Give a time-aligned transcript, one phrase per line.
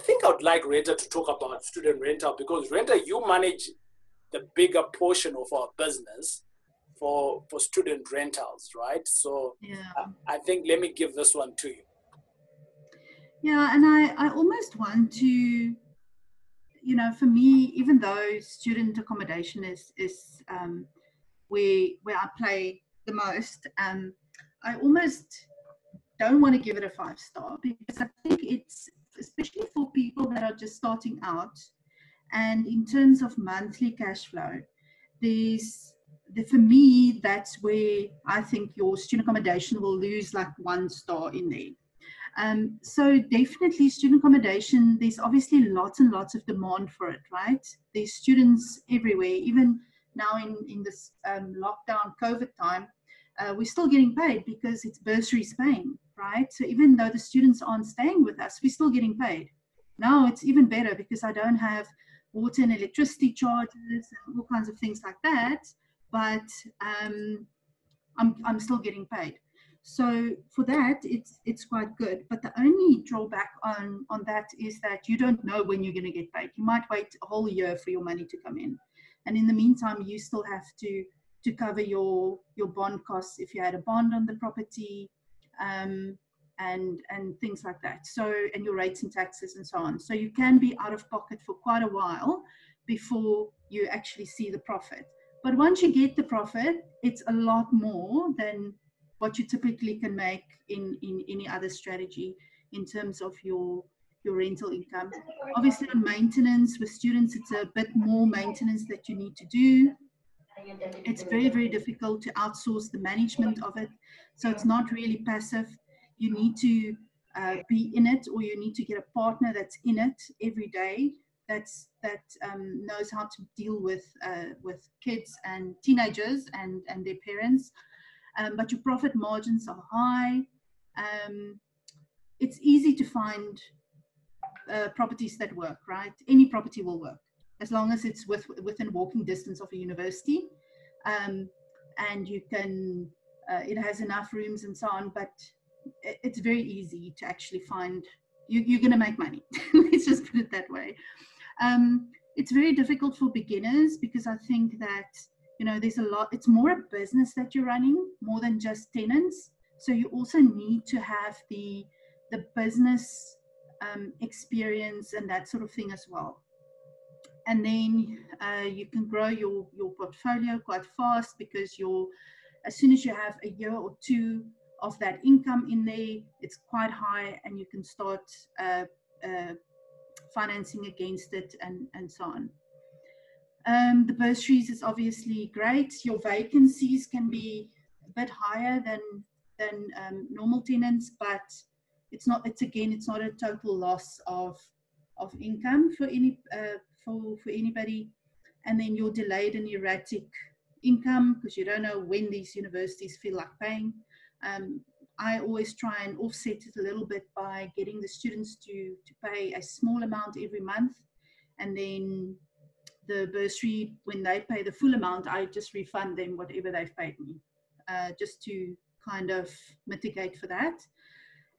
[0.00, 3.70] think I would like Renta to talk about student rental because Renta, you manage
[4.32, 6.42] the bigger portion of our business
[6.98, 9.06] for for student rentals, right?
[9.06, 9.76] So yeah.
[10.28, 11.82] I, I think let me give this one to you.
[13.42, 19.64] Yeah, and I, I almost want to, you know, for me, even though student accommodation
[19.64, 20.86] is is um,
[21.48, 24.12] where where I play the most, um,
[24.62, 25.46] I almost
[26.18, 28.90] don't want to give it a five star because I think it's
[29.20, 31.58] especially for people that are just starting out,
[32.32, 34.60] and in terms of monthly cash flow,
[35.20, 35.94] there's
[36.34, 41.32] the, for me that's where I think your student accommodation will lose like one star
[41.32, 41.70] in there.
[42.38, 47.66] Um, so definitely student accommodation, there's obviously lots and lots of demand for it, right?
[47.94, 49.80] There's students everywhere, even
[50.14, 52.86] now in, in this um, lockdown COVID time,
[53.40, 56.52] uh, we're still getting paid because it's bursaries paying, right?
[56.52, 59.48] So even though the students aren't staying with us, we're still getting paid.
[59.98, 61.86] Now it's even better because I don't have
[62.32, 63.74] water and electricity charges
[64.26, 65.62] and all kinds of things like that,
[66.12, 66.46] but
[66.80, 67.46] um,
[68.18, 69.34] I'm, I'm still getting paid.
[69.82, 72.24] So for that, it's it's quite good.
[72.28, 76.04] But the only drawback on on that is that you don't know when you're going
[76.04, 76.50] to get paid.
[76.54, 78.78] You might wait a whole year for your money to come in,
[79.24, 81.04] and in the meantime, you still have to
[81.44, 85.10] to cover your your bond costs if you had a bond on the property,
[85.60, 86.18] um,
[86.58, 88.06] and and things like that.
[88.06, 89.98] So and your rates and taxes and so on.
[89.98, 92.42] So you can be out of pocket for quite a while
[92.86, 95.06] before you actually see the profit.
[95.42, 98.74] But once you get the profit, it's a lot more than
[99.18, 102.34] what you typically can make in, in any other strategy
[102.72, 103.84] in terms of your
[104.22, 105.10] your rental income.
[105.56, 109.94] Obviously on maintenance with students, it's a bit more maintenance that you need to do.
[111.04, 113.90] It's very, very difficult to outsource the management of it.
[114.36, 115.66] So it's not really passive.
[116.18, 116.96] You need to
[117.36, 120.68] uh, be in it or you need to get a partner that's in it every
[120.68, 121.12] day
[121.48, 127.04] that's that um, knows how to deal with uh, with kids and teenagers and and
[127.04, 127.72] their parents
[128.38, 130.40] um, but your profit margins are high.
[130.96, 131.60] Um,
[132.38, 133.60] it's easy to find
[134.70, 136.12] uh, properties that work, right?
[136.28, 137.18] Any property will work
[137.60, 140.48] as long as it's with, within walking distance of a university.
[141.04, 141.48] Um,
[141.98, 143.08] and you can,
[143.50, 145.32] uh, it has enough rooms and so on, but
[146.02, 148.04] it's very easy to actually find,
[148.48, 149.42] you, are going to make money.
[149.74, 150.96] Let's just put it that way.
[151.60, 155.12] Um, it's very difficult for beginners because I think that
[155.58, 158.90] you know there's a lot it's more a business that you're running more than just
[158.94, 161.84] tenants so you also need to have the
[162.30, 163.36] the business
[163.82, 166.42] um, experience and that sort of thing as well
[167.46, 172.06] and then uh, you can grow your your portfolio quite fast because you're
[172.64, 174.44] as soon as you have a year or two
[174.82, 178.22] of that income in there it's quite high and you can start
[178.58, 178.84] uh,
[179.24, 179.52] uh,
[180.34, 182.50] financing against it and and so on
[183.66, 186.04] um, the bursaries is obviously great.
[186.04, 187.68] Your vacancies can be
[188.06, 189.00] a bit higher than
[189.58, 191.42] than um, normal tenants, but
[192.10, 192.46] it's not.
[192.46, 194.58] It's again, it's not a total loss of
[195.18, 198.10] of income for any uh, for for anybody.
[198.66, 200.26] And then your delayed and erratic
[200.82, 203.92] income because you don't know when these universities feel like paying.
[204.44, 204.80] Um,
[205.18, 209.14] I always try and offset it a little bit by getting the students to to
[209.24, 210.96] pay a small amount every month,
[211.58, 212.36] and then
[213.10, 217.18] the bursary, when they pay the full amount, I just refund them whatever they've paid
[217.18, 217.40] me,
[217.88, 219.50] uh, just to kind of
[219.86, 220.80] mitigate for that.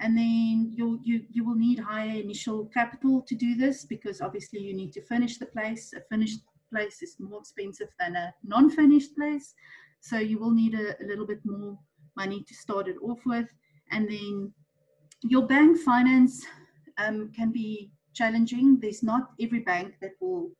[0.00, 4.60] And then you you you will need higher initial capital to do this because obviously
[4.60, 5.92] you need to furnish the place.
[5.96, 6.40] A finished
[6.72, 9.54] place is more expensive than a non-furnished place,
[10.00, 11.78] so you will need a, a little bit more
[12.16, 13.48] money to start it off with.
[13.90, 14.52] And then
[15.22, 16.44] your bank finance
[16.98, 18.78] um, can be challenging.
[18.80, 20.50] There's not every bank that will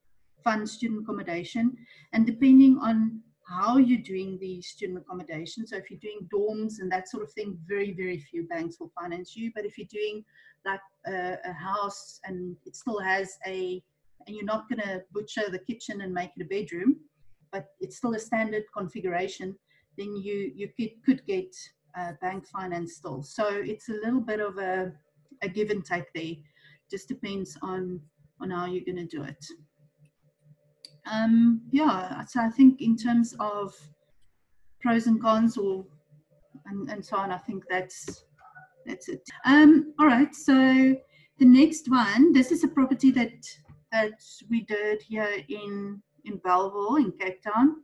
[0.43, 1.77] fund student accommodation.
[2.13, 6.93] And depending on how you're doing the student accommodation, so if you're doing dorms and
[6.93, 9.51] that sort of thing, very, very few banks will finance you.
[9.55, 10.25] But if you're doing
[10.67, 13.83] like a, a house and it still has a,
[14.27, 16.97] and you're not going to butcher the kitchen and make it a bedroom,
[17.51, 19.57] but it's still a standard configuration,
[19.97, 21.55] then you, you could, could get
[21.99, 23.23] uh, bank finance still.
[23.23, 24.93] So it's a little bit of a,
[25.43, 26.35] a give and take there.
[26.91, 28.01] Just depends on,
[28.41, 29.43] on how you're going to do it
[31.11, 33.75] um, yeah, so I think in terms of
[34.81, 35.85] pros and cons or
[36.67, 38.25] and, and so on, I think that's
[38.87, 39.23] that's it.
[39.45, 43.47] Um, all right, so the next one, this is a property that
[43.93, 44.21] that
[44.51, 47.83] we did here in in Bellville in Cape Town,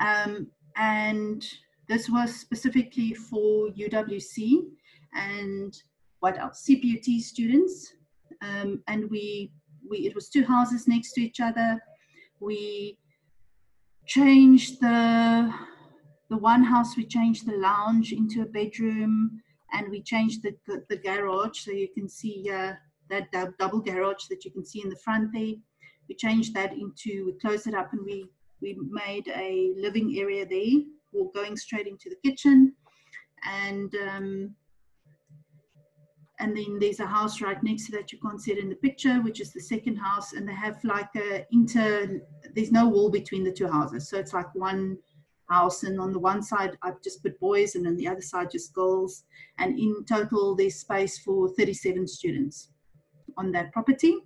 [0.00, 1.46] um, and
[1.88, 4.62] this was specifically for UWC,
[5.14, 5.76] and
[6.20, 6.64] what else?
[6.68, 7.94] CPUT students,
[8.42, 9.52] um, and we
[9.90, 11.82] we it was two houses next to each other.
[12.38, 12.98] We
[14.06, 15.52] changed the
[16.30, 16.96] the one house.
[16.96, 19.42] We changed the lounge into a bedroom,
[19.72, 20.54] and we changed the
[20.88, 21.58] the garage.
[21.64, 22.74] So you can see uh,
[23.10, 25.54] that double garage that you can see in the front there.
[26.08, 28.26] We changed that into we closed it up and we
[28.62, 30.82] we made a living area there,
[31.12, 32.74] or going straight into the kitchen,
[33.44, 34.54] and um,
[36.40, 38.74] and then there's a house right next to that you can't see it in the
[38.76, 42.20] picture which is the second house and they have like a inter
[42.54, 44.08] there's no wall between the two houses.
[44.08, 44.96] So it's like one
[45.48, 48.50] house and on the one side i've just put boys and on the other side
[48.50, 49.24] just girls.
[49.58, 52.70] And in total there's space for 37 students
[53.36, 54.16] on that property.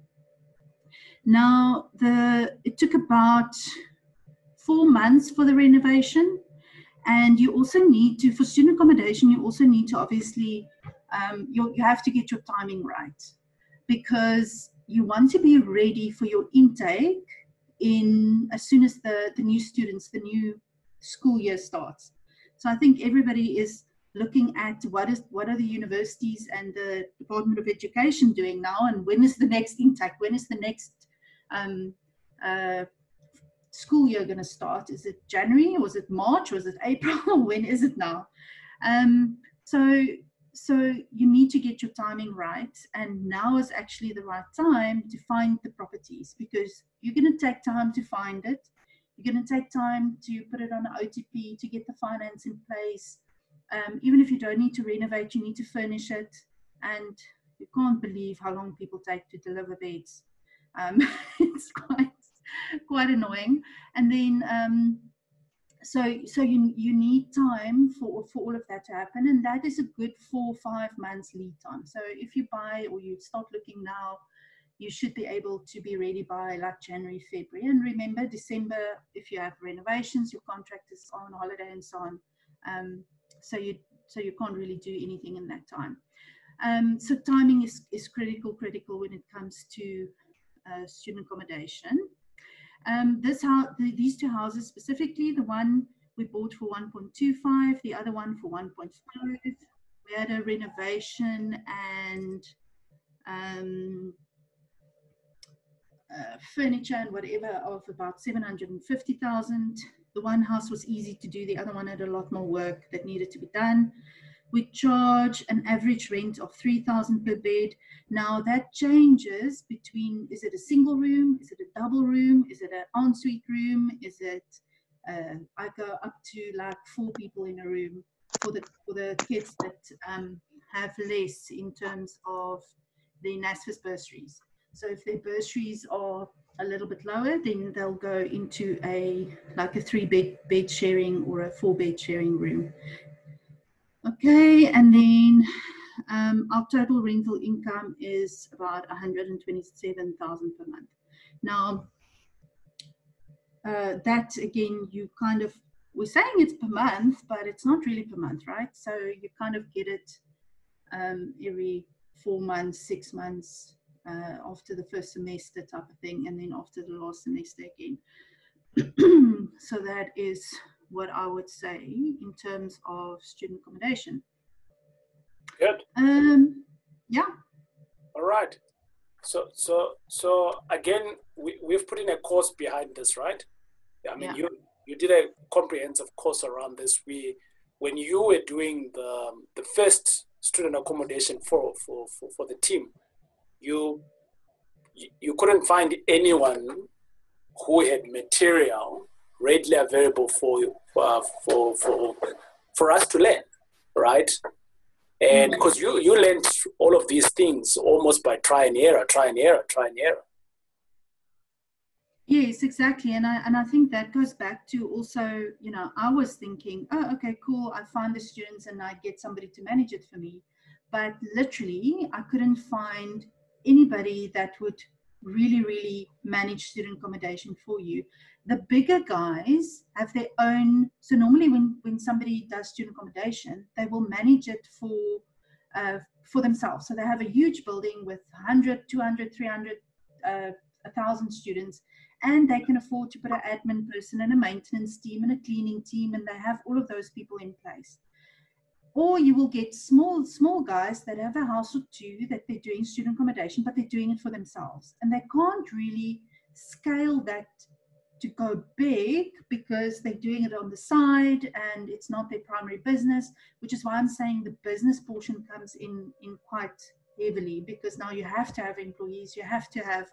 [1.25, 3.55] Now the it took about
[4.57, 6.41] four months for the renovation.
[7.07, 10.67] And you also need to for student accommodation you also need to obviously
[11.15, 13.23] um, you, you have to get your timing right
[13.87, 17.27] because you want to be ready for your intake
[17.81, 20.61] in as soon as the, the new students, the new
[21.01, 22.13] school year starts.
[22.57, 23.85] So I think everybody is
[24.15, 28.77] looking at what is what are the universities and the Department of Education doing now,
[28.81, 30.13] and when is the next intake?
[30.19, 30.93] When is the next
[31.51, 31.93] um,
[32.45, 32.85] uh,
[33.71, 34.91] school year going to start?
[34.91, 35.77] Is it January?
[35.79, 36.53] Was it March?
[36.53, 37.45] Was it April?
[37.45, 38.29] when is it now?
[38.85, 40.07] Um, so
[40.55, 45.03] so you need to get your timing right and now is actually the right time
[45.11, 48.69] to find the properties because you're going to take time to find it.
[49.17, 52.59] You're going to take time to put it on otp to get the finance in
[52.71, 53.19] place.
[53.73, 56.35] Um, even if you don't need to renovate you need to furnish it
[56.83, 57.19] and
[57.59, 60.23] you can't believe how long people take to deliver beds.
[60.79, 60.99] Um,
[61.41, 62.11] it's quite
[62.89, 63.63] quite annoying.
[63.97, 65.01] And then um,
[65.85, 69.65] so so you you need time for for all of that to happen and that
[69.65, 71.87] is a good four five months lead time.
[71.87, 74.19] So if you buy or you start looking now
[74.79, 77.69] you should be able to be ready by like january february.
[77.69, 78.83] And remember december
[79.15, 82.19] if you have renovations your contractors are on holiday and so on
[82.67, 83.05] um,
[83.41, 83.77] so you
[84.07, 85.97] so you can't really do anything in that time.
[86.65, 90.09] Um, so timing is, is critical critical when it comes to
[90.71, 92.09] uh, student accommodation
[92.87, 95.87] um, this house, the, these two houses specifically, the one
[96.17, 98.91] we bought for 1.25, the other one for 1.5.
[99.45, 102.45] We had a renovation and
[103.27, 104.13] um,
[106.15, 109.77] uh, furniture and whatever of about 750,000.
[110.15, 112.83] The one house was easy to do, the other one had a lot more work
[112.93, 113.93] that needed to be done
[114.55, 117.71] we charge an average rent of 3000 per bed.
[118.09, 121.39] Now that changes between is it a single room?
[121.43, 122.47] Is it a double room?
[122.49, 123.91] Is it an ensuite room?
[124.01, 124.45] Is it
[125.07, 128.03] uh, i go up to like four people in a room
[128.41, 130.41] for the for the kids that um,
[130.73, 132.63] have less in terms of
[133.23, 134.41] the NSFAS bursaries.
[134.73, 136.29] So if their bursaries are
[136.61, 141.25] a little bit lower, then they'll go into a like a three bed bed sharing
[141.25, 142.73] or a four bed sharing room.
[144.07, 145.45] Okay, and then
[146.11, 150.89] um, our total rental income is about 127,000 per month.
[151.43, 151.87] Now,
[153.67, 155.55] uh, that again, you kind of,
[155.95, 158.69] we're saying it's per month, but it's not really per month, right?
[158.75, 160.11] So you kind of get it
[160.93, 161.87] um, every
[162.23, 166.83] four months, six months uh, after the first semester type of thing, and then after
[166.83, 167.99] the last semester again.
[169.59, 170.45] so that is
[170.95, 174.23] what I would say in terms of student accommodation.
[175.59, 175.83] Good.
[175.97, 176.65] Um,
[177.09, 177.31] yeah.
[178.15, 178.57] All right.
[179.23, 181.03] So, so, so again,
[181.37, 183.45] we, we've put in a course behind this, right?
[184.11, 184.37] I mean, yeah.
[184.37, 184.49] you
[184.87, 187.01] you did a comprehensive course around this.
[187.07, 187.37] We,
[187.79, 192.89] when you were doing the the first student accommodation for for for, for the team,
[193.61, 194.03] you
[195.21, 196.69] you couldn't find anyone
[197.67, 199.09] who had material
[199.41, 200.61] readily available for
[200.97, 202.17] uh, for for
[202.75, 203.43] for us to learn,
[203.97, 204.31] right?
[205.21, 205.99] And because mm-hmm.
[205.99, 206.47] you you learned
[206.79, 210.25] all of these things almost by try and error, try and error, try and error.
[212.27, 216.11] Yes, exactly, and I and I think that goes back to also, you know, I
[216.11, 217.73] was thinking, oh, okay, cool.
[217.75, 220.43] I find the students and I get somebody to manage it for me,
[220.91, 223.27] but literally, I couldn't find
[223.67, 224.81] anybody that would
[225.23, 228.05] really, really manage student accommodation for you
[228.47, 233.87] the bigger guys have their own so normally when when somebody does student accommodation they
[233.87, 235.21] will manage it for
[235.75, 236.87] uh, for themselves.
[236.87, 239.77] So they have a huge building with 100 200 300
[240.27, 240.51] uh,
[240.83, 241.83] 1000 students
[242.23, 245.45] and they can afford to put an admin person and a maintenance team and a
[245.45, 247.99] cleaning team and they have all of those people in place.
[248.95, 252.59] Or you will get small small guys that have a house or two that they're
[252.59, 254.95] doing student accommodation but they're doing it for themselves.
[255.03, 256.23] And they can't really
[256.55, 257.47] scale that
[258.25, 262.79] to go big because they're doing it on the side and it's not their primary
[262.79, 266.81] business which is why i'm saying the business portion comes in in quite
[267.21, 270.07] heavily because now you have to have employees you have to have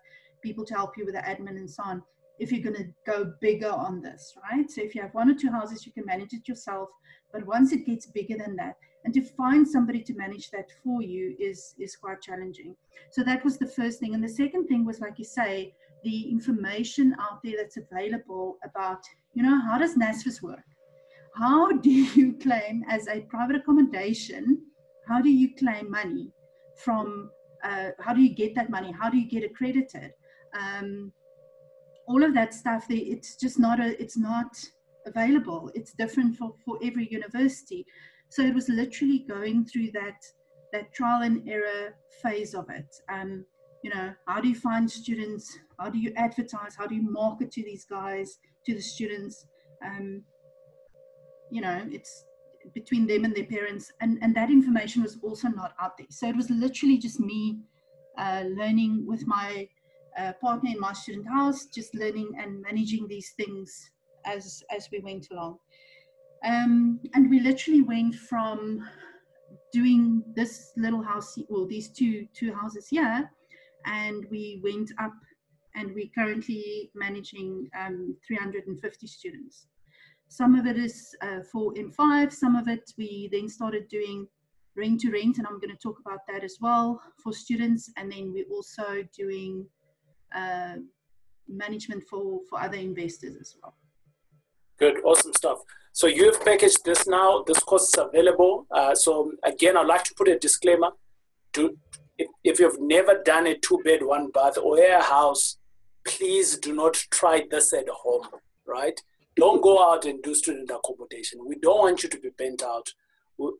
[0.43, 2.03] people to help you with the admin and so on
[2.39, 4.69] if you're going to go bigger on this right?
[4.69, 6.89] So if you have one or two houses you can manage it yourself
[7.31, 11.01] but once it gets bigger than that, and to find somebody to manage that for
[11.01, 12.75] you is is quite challenging.
[13.11, 14.13] So that was the first thing.
[14.13, 19.03] And the second thing was, like you say, the information out there that's available about,
[19.33, 20.63] you know, how does NSFAS work?
[21.35, 24.61] How do you claim as a private accommodation?
[25.07, 26.31] How do you claim money
[26.75, 27.29] from?
[27.63, 28.91] Uh, how do you get that money?
[28.91, 30.11] How do you get accredited?
[30.59, 31.11] Um,
[32.07, 32.85] all of that stuff.
[32.89, 33.99] It's just not a.
[34.01, 34.57] It's not
[35.05, 35.71] available.
[35.73, 37.85] It's different for, for every university.
[38.31, 40.23] So it was literally going through that
[40.71, 42.95] that trial and error phase of it.
[43.09, 43.43] Um,
[43.83, 45.59] you know, how do you find students?
[45.77, 46.73] How do you advertise?
[46.77, 49.45] How do you market to these guys, to the students?
[49.85, 50.23] Um,
[51.51, 52.23] you know, it's
[52.73, 56.07] between them and their parents, and and that information was also not out there.
[56.09, 57.59] So it was literally just me
[58.17, 59.67] uh, learning with my
[60.17, 63.91] uh, partner in my student house, just learning and managing these things
[64.25, 65.57] as as we went along.
[66.43, 68.87] Um, and we literally went from
[69.71, 73.29] doing this little house, well, these two two houses here,
[73.85, 75.13] and we went up,
[75.75, 79.67] and we're currently managing um, 350 students.
[80.29, 84.27] Some of it is uh, for M5, some of it we then started doing
[84.75, 87.91] rent to rent, and I'm going to talk about that as well for students.
[87.97, 89.65] And then we're also doing
[90.33, 90.75] uh,
[91.47, 93.75] management for, for other investors as well.
[94.81, 95.59] Good, awesome stuff.
[95.93, 97.43] So you've packaged this now.
[97.45, 98.65] This course is available.
[98.71, 100.89] Uh, so again, I'd like to put a disclaimer.
[101.53, 101.77] To
[102.17, 105.57] if, if you've never done a two-bed, one-bath or a house,
[106.03, 108.27] please do not try this at home.
[108.65, 108.99] Right?
[109.35, 111.45] Don't go out and do student accommodation.
[111.45, 112.89] We don't want you to be bent out.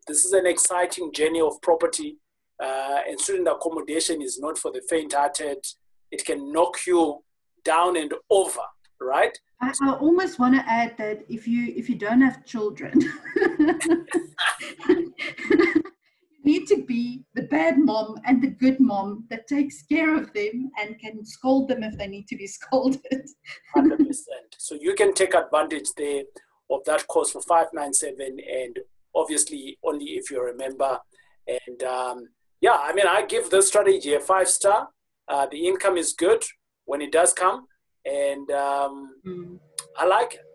[0.08, 2.18] This is an exciting journey of property,
[2.60, 5.60] uh, and student accommodation is not for the faint-hearted.
[6.10, 7.24] It can knock you
[7.64, 8.62] down and over
[9.02, 9.38] right?
[9.62, 13.00] I, I almost want to add that if you if you don't have children,
[14.90, 15.14] you
[16.44, 20.72] need to be the bad mom and the good mom that takes care of them
[20.80, 23.30] and can scold them if they need to be scolded.
[23.74, 24.56] Hundred percent.
[24.58, 26.24] So you can take advantage there
[26.70, 28.80] of that course for five nine seven, and
[29.14, 31.00] obviously only if you're a member.
[31.48, 32.30] And um,
[32.62, 34.90] yeah, I mean, I give this strategy a five star.
[35.28, 36.44] Uh, the income is good
[36.86, 37.68] when it does come
[38.06, 39.60] and um, mm.
[39.98, 40.51] I like it.